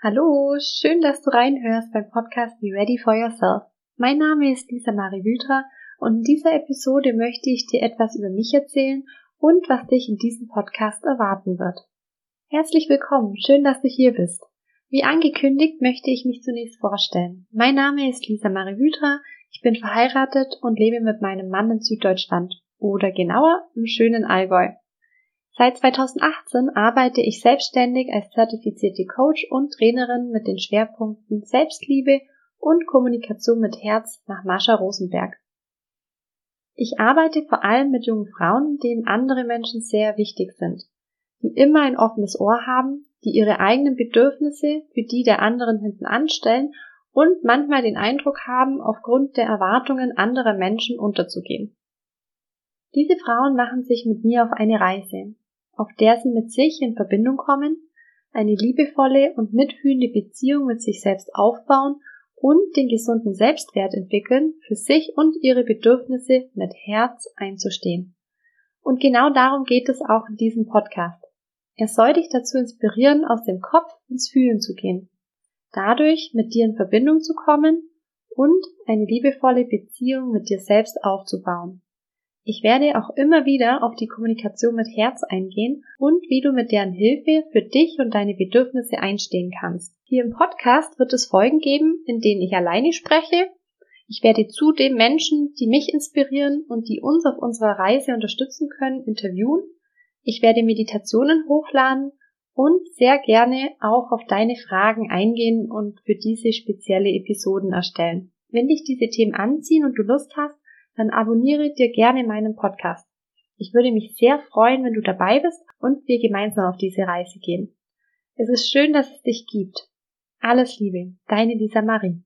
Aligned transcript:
Hallo, 0.00 0.54
schön, 0.60 1.00
dass 1.00 1.22
du 1.22 1.30
reinhörst 1.30 1.92
beim 1.92 2.08
Podcast 2.08 2.60
Be 2.60 2.68
Ready 2.68 2.98
for 3.02 3.16
Yourself. 3.16 3.64
Mein 3.96 4.18
Name 4.18 4.52
ist 4.52 4.70
Lisa 4.70 4.92
Marie 4.92 5.24
Wüdra 5.24 5.64
und 5.98 6.18
in 6.18 6.22
dieser 6.22 6.54
Episode 6.54 7.14
möchte 7.14 7.50
ich 7.50 7.66
dir 7.66 7.82
etwas 7.82 8.14
über 8.16 8.30
mich 8.30 8.54
erzählen 8.54 9.02
und 9.38 9.68
was 9.68 9.88
dich 9.88 10.08
in 10.08 10.14
diesem 10.14 10.46
Podcast 10.46 11.02
erwarten 11.02 11.58
wird. 11.58 11.80
Herzlich 12.48 12.88
willkommen, 12.88 13.34
schön, 13.44 13.64
dass 13.64 13.82
du 13.82 13.88
hier 13.88 14.12
bist. 14.12 14.40
Wie 14.88 15.02
angekündigt 15.02 15.82
möchte 15.82 16.12
ich 16.12 16.24
mich 16.24 16.42
zunächst 16.44 16.78
vorstellen. 16.78 17.48
Mein 17.50 17.74
Name 17.74 18.08
ist 18.08 18.24
Lisa 18.28 18.50
Marie 18.50 18.78
Wüdra, 18.78 19.18
ich 19.50 19.62
bin 19.62 19.74
verheiratet 19.74 20.60
und 20.62 20.78
lebe 20.78 21.00
mit 21.00 21.22
meinem 21.22 21.48
Mann 21.48 21.72
in 21.72 21.80
Süddeutschland 21.80 22.54
oder 22.78 23.10
genauer 23.10 23.66
im 23.74 23.86
schönen 23.86 24.24
Allgäu. 24.24 24.68
Seit 25.58 25.76
2018 25.78 26.70
arbeite 26.76 27.20
ich 27.20 27.40
selbstständig 27.40 28.12
als 28.12 28.30
zertifizierte 28.30 29.04
Coach 29.06 29.44
und 29.50 29.72
Trainerin 29.72 30.30
mit 30.30 30.46
den 30.46 30.60
Schwerpunkten 30.60 31.42
Selbstliebe 31.42 32.20
und 32.58 32.86
Kommunikation 32.86 33.58
mit 33.58 33.74
Herz 33.82 34.22
nach 34.28 34.44
Mascha 34.44 34.76
Rosenberg. 34.76 35.36
Ich 36.76 37.00
arbeite 37.00 37.42
vor 37.48 37.64
allem 37.64 37.90
mit 37.90 38.06
jungen 38.06 38.28
Frauen, 38.28 38.78
denen 38.84 39.08
andere 39.08 39.42
Menschen 39.42 39.80
sehr 39.80 40.16
wichtig 40.16 40.52
sind, 40.52 40.84
die 41.42 41.52
immer 41.56 41.82
ein 41.82 41.98
offenes 41.98 42.38
Ohr 42.38 42.64
haben, 42.64 43.06
die 43.24 43.30
ihre 43.30 43.58
eigenen 43.58 43.96
Bedürfnisse 43.96 44.82
für 44.94 45.02
die 45.02 45.24
der 45.24 45.42
anderen 45.42 45.80
hinten 45.80 46.06
anstellen 46.06 46.70
und 47.10 47.42
manchmal 47.42 47.82
den 47.82 47.96
Eindruck 47.96 48.46
haben, 48.46 48.80
aufgrund 48.80 49.36
der 49.36 49.46
Erwartungen 49.46 50.16
anderer 50.16 50.54
Menschen 50.54 51.00
unterzugehen. 51.00 51.76
Diese 52.94 53.16
Frauen 53.16 53.56
machen 53.56 53.82
sich 53.82 54.06
mit 54.06 54.22
mir 54.22 54.44
auf 54.44 54.52
eine 54.52 54.78
Reise, 54.78 55.34
auf 55.78 55.88
der 55.98 56.18
sie 56.18 56.28
mit 56.28 56.50
sich 56.52 56.80
in 56.82 56.94
Verbindung 56.94 57.36
kommen, 57.36 57.88
eine 58.32 58.54
liebevolle 58.54 59.32
und 59.36 59.54
mitfühlende 59.54 60.08
Beziehung 60.08 60.66
mit 60.66 60.82
sich 60.82 61.00
selbst 61.00 61.30
aufbauen 61.34 62.00
und 62.34 62.76
den 62.76 62.88
gesunden 62.88 63.34
Selbstwert 63.34 63.94
entwickeln, 63.94 64.54
für 64.66 64.74
sich 64.74 65.12
und 65.16 65.36
ihre 65.40 65.64
Bedürfnisse 65.64 66.50
mit 66.54 66.72
Herz 66.84 67.32
einzustehen. 67.36 68.14
Und 68.82 69.00
genau 69.00 69.30
darum 69.30 69.64
geht 69.64 69.88
es 69.88 70.00
auch 70.02 70.28
in 70.28 70.36
diesem 70.36 70.66
Podcast. 70.66 71.24
Er 71.76 71.88
soll 71.88 72.12
dich 72.12 72.28
dazu 72.30 72.58
inspirieren, 72.58 73.24
aus 73.24 73.44
dem 73.44 73.60
Kopf 73.60 73.92
ins 74.08 74.30
Fühlen 74.30 74.60
zu 74.60 74.74
gehen, 74.74 75.08
dadurch 75.72 76.32
mit 76.34 76.54
dir 76.54 76.64
in 76.64 76.76
Verbindung 76.76 77.20
zu 77.20 77.34
kommen 77.34 77.88
und 78.30 78.64
eine 78.86 79.04
liebevolle 79.04 79.64
Beziehung 79.64 80.32
mit 80.32 80.48
dir 80.48 80.58
selbst 80.58 80.98
aufzubauen. 81.02 81.82
Ich 82.50 82.62
werde 82.62 82.98
auch 82.98 83.14
immer 83.14 83.44
wieder 83.44 83.82
auf 83.82 83.94
die 83.94 84.06
Kommunikation 84.06 84.74
mit 84.74 84.86
Herz 84.96 85.22
eingehen 85.22 85.84
und 85.98 86.22
wie 86.30 86.40
du 86.40 86.52
mit 86.52 86.72
deren 86.72 86.94
Hilfe 86.94 87.44
für 87.52 87.60
dich 87.60 87.98
und 87.98 88.14
deine 88.14 88.32
Bedürfnisse 88.32 89.00
einstehen 89.00 89.52
kannst. 89.60 89.94
Hier 90.04 90.24
im 90.24 90.30
Podcast 90.30 90.98
wird 90.98 91.12
es 91.12 91.26
Folgen 91.26 91.58
geben, 91.58 92.02
in 92.06 92.20
denen 92.20 92.40
ich 92.40 92.54
alleine 92.54 92.94
spreche. 92.94 93.50
Ich 94.06 94.22
werde 94.22 94.46
zudem 94.46 94.94
Menschen, 94.94 95.52
die 95.60 95.66
mich 95.66 95.92
inspirieren 95.92 96.64
und 96.70 96.88
die 96.88 97.02
uns 97.02 97.26
auf 97.26 97.36
unserer 97.36 97.78
Reise 97.78 98.14
unterstützen 98.14 98.70
können, 98.78 99.04
interviewen. 99.04 99.64
Ich 100.22 100.40
werde 100.40 100.62
Meditationen 100.62 101.44
hochladen 101.50 102.12
und 102.54 102.80
sehr 102.94 103.18
gerne 103.18 103.72
auch 103.78 104.10
auf 104.10 104.22
deine 104.26 104.56
Fragen 104.56 105.10
eingehen 105.10 105.70
und 105.70 106.00
für 106.06 106.14
diese 106.14 106.54
spezielle 106.54 107.10
Episoden 107.10 107.74
erstellen. 107.74 108.32
Wenn 108.48 108.68
dich 108.68 108.84
diese 108.84 109.10
Themen 109.10 109.34
anziehen 109.34 109.84
und 109.84 109.98
du 109.98 110.02
Lust 110.02 110.34
hast, 110.34 110.57
dann 110.98 111.10
abonniere 111.10 111.72
dir 111.72 111.90
gerne 111.92 112.24
meinen 112.24 112.56
Podcast. 112.56 113.08
Ich 113.56 113.72
würde 113.72 113.92
mich 113.92 114.16
sehr 114.16 114.40
freuen, 114.50 114.84
wenn 114.84 114.94
du 114.94 115.00
dabei 115.00 115.40
bist 115.40 115.64
und 115.78 116.06
wir 116.06 116.20
gemeinsam 116.20 116.66
auf 116.66 116.76
diese 116.76 117.02
Reise 117.02 117.38
gehen. 117.38 117.76
Es 118.34 118.48
ist 118.48 118.70
schön, 118.70 118.92
dass 118.92 119.10
es 119.10 119.22
dich 119.22 119.46
gibt. 119.50 119.88
Alles 120.40 120.78
Liebe, 120.78 121.14
deine 121.28 121.54
Lisa 121.54 121.82
Marie. 121.82 122.22